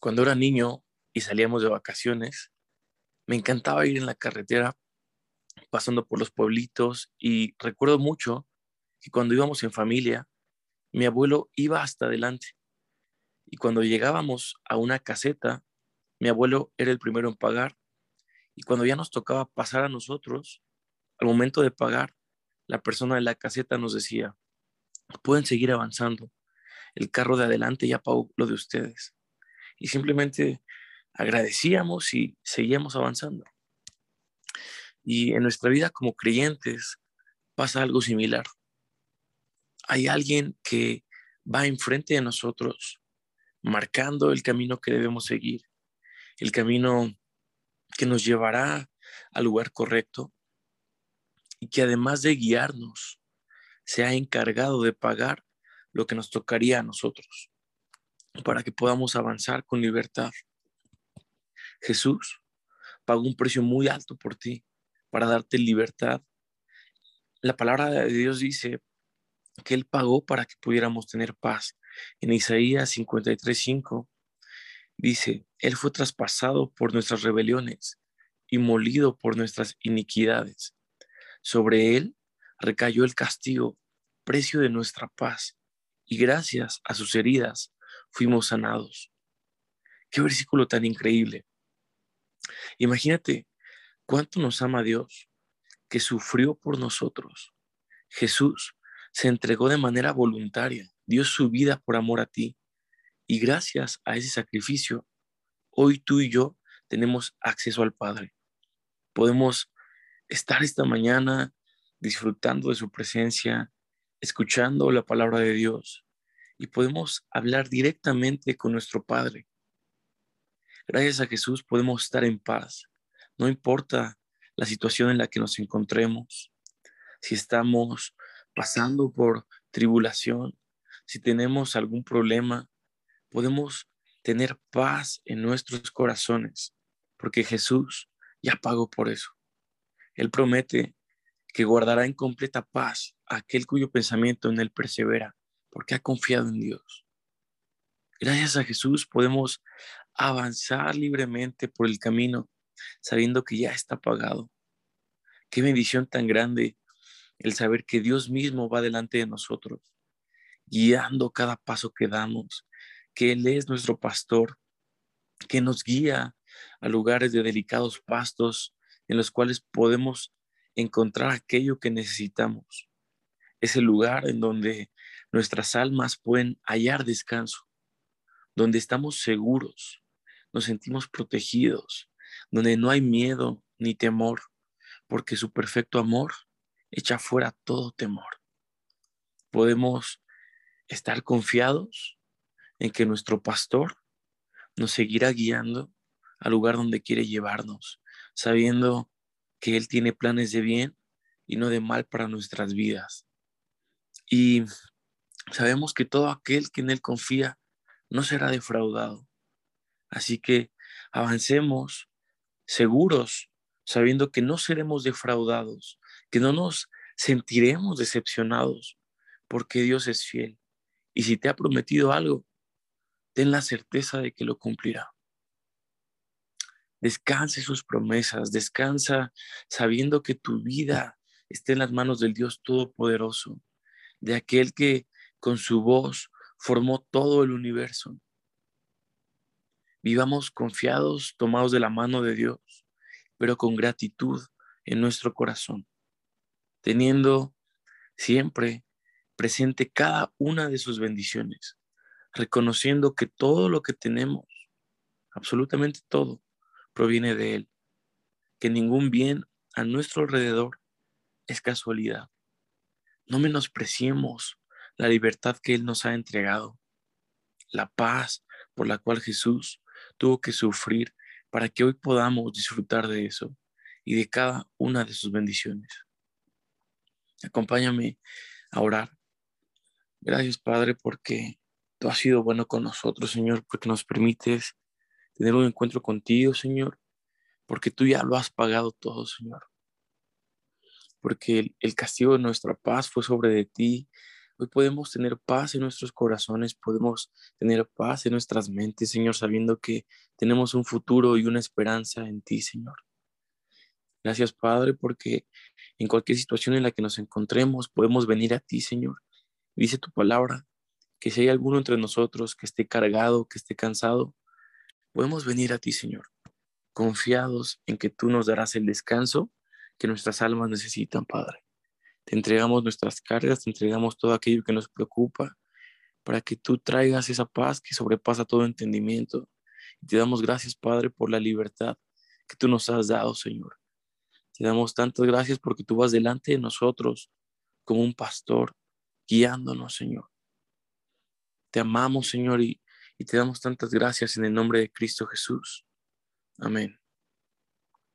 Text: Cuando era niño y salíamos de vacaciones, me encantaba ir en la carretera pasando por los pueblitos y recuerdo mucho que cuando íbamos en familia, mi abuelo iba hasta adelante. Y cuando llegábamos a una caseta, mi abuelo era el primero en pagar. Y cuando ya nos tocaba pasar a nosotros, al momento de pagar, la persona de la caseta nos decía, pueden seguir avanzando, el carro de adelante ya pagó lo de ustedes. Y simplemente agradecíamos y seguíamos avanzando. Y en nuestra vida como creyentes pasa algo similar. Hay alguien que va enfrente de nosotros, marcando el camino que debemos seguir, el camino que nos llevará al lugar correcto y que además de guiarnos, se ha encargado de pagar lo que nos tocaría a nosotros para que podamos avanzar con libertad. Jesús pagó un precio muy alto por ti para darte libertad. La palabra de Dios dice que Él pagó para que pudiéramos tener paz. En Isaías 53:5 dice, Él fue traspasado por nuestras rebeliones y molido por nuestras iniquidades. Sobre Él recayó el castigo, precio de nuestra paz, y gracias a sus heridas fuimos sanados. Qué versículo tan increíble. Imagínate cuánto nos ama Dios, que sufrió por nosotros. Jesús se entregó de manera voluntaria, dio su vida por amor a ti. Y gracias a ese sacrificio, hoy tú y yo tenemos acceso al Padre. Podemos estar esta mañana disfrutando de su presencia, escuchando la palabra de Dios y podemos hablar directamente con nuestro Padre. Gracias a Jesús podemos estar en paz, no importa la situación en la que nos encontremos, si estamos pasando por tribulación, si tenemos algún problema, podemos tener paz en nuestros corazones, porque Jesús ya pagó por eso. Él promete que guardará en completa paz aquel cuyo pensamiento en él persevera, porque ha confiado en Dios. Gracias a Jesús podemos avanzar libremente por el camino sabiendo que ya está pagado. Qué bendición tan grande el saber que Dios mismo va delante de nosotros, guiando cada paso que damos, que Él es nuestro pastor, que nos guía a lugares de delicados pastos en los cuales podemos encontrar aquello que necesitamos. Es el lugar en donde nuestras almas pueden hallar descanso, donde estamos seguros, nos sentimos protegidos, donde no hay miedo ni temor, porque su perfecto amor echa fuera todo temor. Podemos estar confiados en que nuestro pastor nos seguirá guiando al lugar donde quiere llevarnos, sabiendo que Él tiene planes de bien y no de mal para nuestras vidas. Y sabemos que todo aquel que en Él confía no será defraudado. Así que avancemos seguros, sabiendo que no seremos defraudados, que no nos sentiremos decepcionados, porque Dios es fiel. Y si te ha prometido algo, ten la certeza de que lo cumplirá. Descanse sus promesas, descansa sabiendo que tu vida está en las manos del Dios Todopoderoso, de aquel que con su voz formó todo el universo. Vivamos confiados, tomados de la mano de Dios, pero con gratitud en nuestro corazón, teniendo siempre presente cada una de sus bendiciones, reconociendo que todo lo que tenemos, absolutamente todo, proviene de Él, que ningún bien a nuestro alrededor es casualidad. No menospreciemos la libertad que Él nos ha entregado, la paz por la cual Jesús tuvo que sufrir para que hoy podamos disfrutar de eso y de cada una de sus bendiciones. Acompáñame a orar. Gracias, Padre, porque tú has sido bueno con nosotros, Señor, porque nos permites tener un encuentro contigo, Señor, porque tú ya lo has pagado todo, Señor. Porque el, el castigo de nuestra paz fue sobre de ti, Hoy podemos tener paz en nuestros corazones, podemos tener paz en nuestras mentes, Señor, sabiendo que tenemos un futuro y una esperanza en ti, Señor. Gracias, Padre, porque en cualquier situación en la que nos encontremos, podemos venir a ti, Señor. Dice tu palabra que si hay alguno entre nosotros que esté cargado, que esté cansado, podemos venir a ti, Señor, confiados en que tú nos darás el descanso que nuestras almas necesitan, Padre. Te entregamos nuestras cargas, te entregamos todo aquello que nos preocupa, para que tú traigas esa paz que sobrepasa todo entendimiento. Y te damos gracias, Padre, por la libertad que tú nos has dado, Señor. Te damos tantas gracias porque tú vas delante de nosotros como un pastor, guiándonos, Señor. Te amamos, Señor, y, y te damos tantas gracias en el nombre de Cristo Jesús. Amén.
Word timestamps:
Cuando 0.00 0.22
era 0.22 0.34
niño 0.34 0.84
y 1.12 1.22
salíamos 1.22 1.62
de 1.62 1.68
vacaciones, 1.68 2.52
me 3.26 3.36
encantaba 3.36 3.86
ir 3.86 3.98
en 3.98 4.06
la 4.06 4.14
carretera 4.14 4.76
pasando 5.70 6.06
por 6.06 6.18
los 6.18 6.30
pueblitos 6.30 7.12
y 7.18 7.54
recuerdo 7.58 7.98
mucho 7.98 8.46
que 9.00 9.10
cuando 9.10 9.34
íbamos 9.34 9.62
en 9.64 9.72
familia, 9.72 10.28
mi 10.92 11.04
abuelo 11.04 11.50
iba 11.54 11.82
hasta 11.82 12.06
adelante. 12.06 12.48
Y 13.46 13.56
cuando 13.56 13.82
llegábamos 13.82 14.56
a 14.64 14.76
una 14.76 14.98
caseta, 14.98 15.64
mi 16.20 16.28
abuelo 16.28 16.72
era 16.76 16.90
el 16.90 16.98
primero 16.98 17.28
en 17.28 17.36
pagar. 17.36 17.76
Y 18.54 18.62
cuando 18.62 18.84
ya 18.84 18.96
nos 18.96 19.10
tocaba 19.10 19.46
pasar 19.46 19.84
a 19.84 19.88
nosotros, 19.88 20.62
al 21.18 21.26
momento 21.28 21.62
de 21.62 21.70
pagar, 21.70 22.14
la 22.66 22.80
persona 22.80 23.16
de 23.16 23.22
la 23.22 23.34
caseta 23.34 23.78
nos 23.78 23.94
decía, 23.94 24.36
pueden 25.22 25.44
seguir 25.44 25.72
avanzando, 25.72 26.30
el 26.94 27.10
carro 27.10 27.36
de 27.36 27.44
adelante 27.44 27.88
ya 27.88 27.98
pagó 27.98 28.30
lo 28.36 28.46
de 28.46 28.54
ustedes. 28.54 29.17
Y 29.78 29.88
simplemente 29.88 30.60
agradecíamos 31.12 32.14
y 32.14 32.36
seguíamos 32.42 32.96
avanzando. 32.96 33.44
Y 35.02 35.32
en 35.32 35.42
nuestra 35.42 35.70
vida 35.70 35.90
como 35.90 36.14
creyentes 36.14 36.98
pasa 37.54 37.82
algo 37.82 38.00
similar. 38.00 38.44
Hay 39.88 40.06
alguien 40.06 40.58
que 40.62 41.04
va 41.44 41.66
enfrente 41.66 42.14
de 42.14 42.20
nosotros, 42.20 43.00
marcando 43.62 44.32
el 44.32 44.42
camino 44.42 44.80
que 44.80 44.92
debemos 44.92 45.24
seguir, 45.24 45.62
el 46.36 46.52
camino 46.52 47.16
que 47.96 48.06
nos 48.06 48.24
llevará 48.24 48.90
al 49.32 49.44
lugar 49.44 49.72
correcto 49.72 50.32
y 51.58 51.68
que 51.68 51.82
además 51.82 52.22
de 52.22 52.36
guiarnos, 52.36 53.20
se 53.84 54.04
ha 54.04 54.12
encargado 54.12 54.82
de 54.82 54.92
pagar 54.92 55.44
lo 55.92 56.06
que 56.06 56.14
nos 56.14 56.30
tocaría 56.30 56.80
a 56.80 56.82
nosotros 56.82 57.50
para 58.42 58.62
que 58.62 58.72
podamos 58.72 59.16
avanzar 59.16 59.64
con 59.64 59.80
libertad. 59.80 60.30
Jesús 61.80 62.40
pagó 63.04 63.22
un 63.22 63.36
precio 63.36 63.62
muy 63.62 63.88
alto 63.88 64.16
por 64.16 64.36
ti 64.36 64.64
para 65.10 65.26
darte 65.26 65.58
libertad. 65.58 66.22
La 67.40 67.56
palabra 67.56 67.90
de 67.90 68.12
Dios 68.12 68.40
dice 68.40 68.80
que 69.64 69.74
Él 69.74 69.86
pagó 69.86 70.24
para 70.24 70.44
que 70.44 70.54
pudiéramos 70.60 71.06
tener 71.06 71.34
paz. 71.34 71.76
En 72.20 72.32
Isaías 72.32 72.96
53:5 72.96 74.08
dice, 74.96 75.46
Él 75.58 75.76
fue 75.76 75.90
traspasado 75.90 76.72
por 76.72 76.92
nuestras 76.92 77.22
rebeliones 77.22 77.98
y 78.48 78.58
molido 78.58 79.16
por 79.16 79.36
nuestras 79.36 79.76
iniquidades. 79.80 80.74
Sobre 81.42 81.96
Él 81.96 82.16
recayó 82.58 83.04
el 83.04 83.14
castigo, 83.14 83.78
precio 84.24 84.60
de 84.60 84.68
nuestra 84.68 85.08
paz, 85.08 85.56
y 86.04 86.18
gracias 86.18 86.80
a 86.84 86.94
sus 86.94 87.14
heridas 87.14 87.72
fuimos 88.18 88.48
sanados. 88.48 89.12
Qué 90.10 90.20
versículo 90.20 90.66
tan 90.66 90.84
increíble. 90.84 91.46
Imagínate 92.76 93.46
cuánto 94.06 94.40
nos 94.40 94.60
ama 94.60 94.82
Dios, 94.82 95.30
que 95.88 96.00
sufrió 96.00 96.56
por 96.56 96.80
nosotros. 96.80 97.54
Jesús 98.08 98.74
se 99.12 99.28
entregó 99.28 99.68
de 99.68 99.76
manera 99.76 100.12
voluntaria, 100.12 100.90
dio 101.06 101.24
su 101.24 101.48
vida 101.48 101.78
por 101.78 101.94
amor 101.94 102.18
a 102.18 102.26
ti. 102.26 102.56
Y 103.28 103.38
gracias 103.38 104.00
a 104.04 104.16
ese 104.16 104.30
sacrificio, 104.30 105.06
hoy 105.70 106.00
tú 106.00 106.20
y 106.20 106.28
yo 106.28 106.58
tenemos 106.88 107.36
acceso 107.40 107.82
al 107.82 107.92
Padre. 107.92 108.34
Podemos 109.12 109.70
estar 110.26 110.64
esta 110.64 110.84
mañana 110.84 111.54
disfrutando 112.00 112.70
de 112.70 112.74
su 112.74 112.90
presencia, 112.90 113.70
escuchando 114.20 114.90
la 114.90 115.04
palabra 115.04 115.38
de 115.38 115.52
Dios 115.52 116.07
y 116.58 116.66
podemos 116.66 117.26
hablar 117.30 117.68
directamente 117.68 118.56
con 118.56 118.72
nuestro 118.72 119.02
Padre. 119.02 119.46
Gracias 120.86 121.20
a 121.20 121.26
Jesús 121.26 121.62
podemos 121.62 122.04
estar 122.04 122.24
en 122.24 122.38
paz, 122.38 122.88
no 123.36 123.48
importa 123.48 124.18
la 124.56 124.66
situación 124.66 125.10
en 125.10 125.18
la 125.18 125.28
que 125.28 125.38
nos 125.38 125.58
encontremos, 125.58 126.52
si 127.20 127.34
estamos 127.34 128.16
pasando 128.54 129.12
por 129.12 129.46
tribulación, 129.70 130.58
si 131.06 131.20
tenemos 131.20 131.76
algún 131.76 132.02
problema, 132.02 132.68
podemos 133.28 133.88
tener 134.22 134.58
paz 134.70 135.22
en 135.24 135.42
nuestros 135.42 135.90
corazones, 135.90 136.74
porque 137.16 137.44
Jesús 137.44 138.10
ya 138.42 138.56
pagó 138.56 138.90
por 138.90 139.08
eso. 139.08 139.30
Él 140.14 140.30
promete 140.30 140.94
que 141.54 141.64
guardará 141.64 142.04
en 142.04 142.12
completa 142.12 142.62
paz 142.62 143.16
aquel 143.26 143.66
cuyo 143.66 143.90
pensamiento 143.90 144.50
en 144.50 144.60
él 144.60 144.70
persevera, 144.70 145.36
porque 145.78 145.94
ha 145.94 146.00
confiado 146.00 146.48
en 146.48 146.58
Dios. 146.58 147.06
Gracias 148.18 148.56
a 148.56 148.64
Jesús 148.64 149.06
podemos 149.06 149.62
avanzar 150.12 150.96
libremente 150.96 151.68
por 151.68 151.86
el 151.86 152.00
camino 152.00 152.50
sabiendo 153.00 153.44
que 153.44 153.58
ya 153.58 153.70
está 153.70 153.96
pagado. 153.96 154.50
Qué 155.48 155.62
bendición 155.62 156.08
tan 156.08 156.26
grande 156.26 156.76
el 157.38 157.52
saber 157.52 157.84
que 157.84 158.00
Dios 158.00 158.28
mismo 158.28 158.68
va 158.68 158.80
delante 158.80 159.18
de 159.18 159.28
nosotros, 159.28 159.80
guiando 160.66 161.30
cada 161.30 161.54
paso 161.54 161.94
que 161.94 162.08
damos, 162.08 162.66
que 163.14 163.30
Él 163.30 163.46
es 163.46 163.68
nuestro 163.68 164.00
pastor, 164.00 164.58
que 165.48 165.60
nos 165.60 165.84
guía 165.84 166.34
a 166.80 166.88
lugares 166.88 167.30
de 167.30 167.44
delicados 167.44 168.00
pastos 168.00 168.74
en 169.06 169.16
los 169.16 169.30
cuales 169.30 169.60
podemos 169.60 170.34
encontrar 170.74 171.30
aquello 171.30 171.78
que 171.78 171.92
necesitamos. 171.92 172.88
Es 173.60 173.76
el 173.76 173.84
lugar 173.84 174.28
en 174.28 174.40
donde 174.40 174.90
nuestras 175.32 175.76
almas 175.76 176.16
pueden 176.16 176.60
hallar 176.64 177.04
descanso, 177.04 177.68
donde 178.54 178.78
estamos 178.78 179.20
seguros, 179.20 180.02
nos 180.52 180.64
sentimos 180.64 181.08
protegidos, 181.08 182.10
donde 182.50 182.76
no 182.76 182.90
hay 182.90 183.00
miedo 183.00 183.62
ni 183.78 183.94
temor, 183.94 184.42
porque 185.06 185.36
su 185.36 185.52
perfecto 185.52 185.98
amor 185.98 186.32
echa 186.90 187.18
fuera 187.18 187.52
todo 187.64 187.92
temor. 187.92 188.40
Podemos 189.50 190.22
estar 190.86 191.22
confiados 191.22 192.18
en 192.78 192.90
que 192.90 193.06
nuestro 193.06 193.42
pastor 193.42 193.96
nos 194.76 194.92
seguirá 194.92 195.30
guiando 195.32 195.92
al 196.38 196.52
lugar 196.52 196.76
donde 196.76 197.02
quiere 197.02 197.26
llevarnos, 197.26 198.00
sabiendo 198.34 199.10
que 199.60 199.76
Él 199.76 199.88
tiene 199.88 200.12
planes 200.12 200.52
de 200.52 200.60
bien 200.60 200.96
y 201.46 201.56
no 201.56 201.68
de 201.68 201.80
mal 201.80 202.04
para 202.04 202.28
nuestras 202.28 202.74
vidas. 202.74 203.26
Y 204.30 204.64
sabemos 205.52 205.94
que 205.94 206.04
todo 206.04 206.30
aquel 206.30 206.70
que 206.70 206.80
en 206.80 206.90
Él 206.90 207.00
confía 207.00 207.58
no 208.10 208.22
será 208.22 208.50
defraudado. 208.50 209.26
Así 210.10 210.38
que 210.38 210.70
avancemos 211.12 212.08
seguros, 212.66 213.50
sabiendo 213.84 214.30
que 214.30 214.42
no 214.42 214.58
seremos 214.58 215.02
defraudados, 215.02 215.98
que 216.30 216.40
no 216.40 216.52
nos 216.52 216.88
sentiremos 217.16 217.98
decepcionados, 217.98 218.98
porque 219.48 219.82
Dios 219.82 220.06
es 220.06 220.24
fiel. 220.24 220.58
Y 221.14 221.24
si 221.24 221.36
te 221.36 221.48
ha 221.48 221.56
prometido 221.56 222.12
algo, 222.12 222.44
ten 223.32 223.50
la 223.50 223.62
certeza 223.62 224.20
de 224.20 224.32
que 224.32 224.44
lo 224.44 224.58
cumplirá. 224.58 225.10
Descanse 227.00 227.62
sus 227.62 227.84
promesas, 227.84 228.50
descansa 228.50 229.32
sabiendo 229.68 230.22
que 230.22 230.34
tu 230.34 230.62
vida 230.62 231.18
está 231.48 231.72
en 231.72 231.78
las 231.78 231.92
manos 231.92 232.20
del 232.20 232.34
Dios 232.34 232.60
Todopoderoso, 232.62 233.60
de 234.20 234.34
aquel 234.34 234.74
que 234.74 235.06
con 235.40 235.58
su 235.58 235.82
voz 235.82 236.30
formó 236.58 237.06
todo 237.10 237.42
el 237.44 237.52
universo. 237.52 238.18
Vivamos 240.02 240.50
confiados, 240.50 241.34
tomados 241.36 241.72
de 241.72 241.80
la 241.80 241.90
mano 241.90 242.22
de 242.22 242.34
Dios, 242.34 242.60
pero 243.36 243.56
con 243.56 243.76
gratitud 243.76 244.40
en 244.84 245.00
nuestro 245.00 245.34
corazón, 245.34 245.86
teniendo 246.80 247.54
siempre 248.16 248.84
presente 249.36 249.90
cada 249.90 250.32
una 250.38 250.68
de 250.68 250.78
sus 250.78 250.98
bendiciones, 250.98 251.78
reconociendo 252.32 253.14
que 253.14 253.26
todo 253.26 253.68
lo 253.68 253.82
que 253.82 253.92
tenemos, 253.92 254.46
absolutamente 255.30 256.00
todo, 256.08 256.42
proviene 256.92 257.34
de 257.34 257.54
Él, 257.54 257.70
que 258.58 258.70
ningún 258.70 259.10
bien 259.10 259.44
a 259.74 259.84
nuestro 259.84 260.22
alrededor 260.22 260.80
es 261.46 261.60
casualidad. 261.60 262.30
No 263.26 263.38
menospreciemos 263.38 264.58
la 264.98 265.08
libertad 265.08 265.56
que 265.62 265.74
Él 265.74 265.84
nos 265.84 266.04
ha 266.04 266.12
entregado, 266.12 266.78
la 267.70 267.88
paz 267.88 268.44
por 268.74 268.86
la 268.86 268.98
cual 268.98 269.20
Jesús 269.20 269.80
tuvo 270.18 270.40
que 270.40 270.52
sufrir 270.52 271.14
para 271.50 271.68
que 271.68 271.84
hoy 271.84 271.94
podamos 271.94 272.52
disfrutar 272.52 273.06
de 273.06 273.26
eso 273.26 273.56
y 274.04 274.16
de 274.16 274.28
cada 274.28 274.68
una 274.76 275.04
de 275.04 275.14
sus 275.14 275.30
bendiciones. 275.30 275.88
Acompáñame 277.42 278.18
a 278.72 278.80
orar. 278.80 279.16
Gracias, 280.20 280.58
Padre, 280.58 280.96
porque 280.96 281.60
tú 281.98 282.08
has 282.08 282.18
sido 282.18 282.42
bueno 282.42 282.66
con 282.66 282.82
nosotros, 282.82 283.30
Señor, 283.30 283.64
porque 283.64 283.88
nos 283.88 284.04
permites 284.04 284.76
tener 285.34 285.54
un 285.54 285.64
encuentro 285.64 286.02
contigo, 286.02 286.54
Señor, 286.54 286.98
porque 287.66 287.92
tú 287.92 288.04
ya 288.04 288.24
lo 288.24 288.36
has 288.36 288.50
pagado 288.50 288.90
todo, 288.90 289.26
Señor. 289.26 289.64
Porque 291.20 291.60
el, 291.60 291.76
el 291.78 291.94
castigo 291.94 292.32
de 292.32 292.40
nuestra 292.40 292.74
paz 292.74 293.08
fue 293.08 293.22
sobre 293.22 293.50
de 293.50 293.64
ti, 293.64 294.08
Hoy 294.60 294.66
podemos 294.66 295.12
tener 295.12 295.38
paz 295.38 295.76
en 295.76 295.82
nuestros 295.82 296.10
corazones, 296.10 296.74
podemos 296.74 297.30
tener 297.60 297.86
paz 297.86 298.26
en 298.26 298.32
nuestras 298.32 298.68
mentes, 298.68 299.10
Señor, 299.10 299.36
sabiendo 299.36 299.78
que 299.78 300.04
tenemos 300.36 300.74
un 300.74 300.84
futuro 300.84 301.36
y 301.38 301.46
una 301.46 301.60
esperanza 301.60 302.26
en 302.26 302.42
ti, 302.42 302.60
Señor. 302.60 302.96
Gracias, 304.24 304.52
Padre, 304.52 304.94
porque 304.94 305.46
en 305.96 306.08
cualquier 306.08 306.36
situación 306.38 306.74
en 306.74 306.82
la 306.82 306.90
que 306.90 307.02
nos 307.02 307.20
encontremos, 307.20 307.88
podemos 307.88 308.26
venir 308.26 308.52
a 308.52 308.58
ti, 308.58 308.80
Señor. 308.80 309.22
Dice 309.76 309.96
tu 309.96 310.10
palabra 310.10 310.66
que 311.20 311.30
si 311.30 311.42
hay 311.42 311.48
alguno 311.50 311.78
entre 311.78 311.96
nosotros 311.96 312.56
que 312.56 312.66
esté 312.66 312.88
cargado, 312.88 313.46
que 313.46 313.58
esté 313.58 313.76
cansado, 313.76 314.34
podemos 315.12 315.44
venir 315.44 315.72
a 315.72 315.78
ti, 315.78 315.92
Señor, 315.92 316.26
confiados 316.92 317.80
en 317.86 317.96
que 317.96 318.10
tú 318.10 318.28
nos 318.28 318.46
darás 318.46 318.74
el 318.74 318.86
descanso 318.86 319.52
que 319.98 320.08
nuestras 320.08 320.42
almas 320.42 320.68
necesitan, 320.68 321.24
Padre. 321.24 321.67
Te 322.28 322.36
entregamos 322.36 322.82
nuestras 322.82 323.22
cargas, 323.22 323.64
te 323.64 323.70
entregamos 323.70 324.18
todo 324.18 324.34
aquello 324.34 324.62
que 324.62 324.74
nos 324.74 324.86
preocupa, 324.86 325.56
para 326.22 326.42
que 326.42 326.56
tú 326.56 326.76
traigas 326.76 327.30
esa 327.30 327.46
paz 327.46 327.80
que 327.80 327.94
sobrepasa 327.94 328.44
todo 328.44 328.66
entendimiento. 328.66 329.48
Y 330.02 330.06
te 330.06 330.18
damos 330.18 330.42
gracias, 330.42 330.74
Padre, 330.74 331.08
por 331.08 331.30
la 331.30 331.40
libertad 331.40 331.96
que 332.46 332.54
tú 332.54 332.68
nos 332.68 332.90
has 332.90 333.08
dado, 333.08 333.34
Señor. 333.34 333.78
Te 334.52 334.62
damos 334.62 334.92
tantas 334.92 335.24
gracias 335.24 335.58
porque 335.58 335.84
tú 335.84 335.96
vas 335.96 336.12
delante 336.12 336.52
de 336.52 336.58
nosotros 336.58 337.30
como 337.82 338.02
un 338.02 338.12
pastor, 338.12 338.76
guiándonos, 339.26 339.94
Señor. 339.94 340.28
Te 341.70 341.80
amamos, 341.80 342.28
Señor, 342.28 342.60
y, 342.60 342.78
y 343.16 343.24
te 343.24 343.38
damos 343.38 343.58
tantas 343.58 343.88
gracias 343.88 344.36
en 344.36 344.44
el 344.44 344.52
nombre 344.52 344.80
de 344.80 344.92
Cristo 344.92 345.26
Jesús. 345.26 345.86
Amén. 346.58 347.00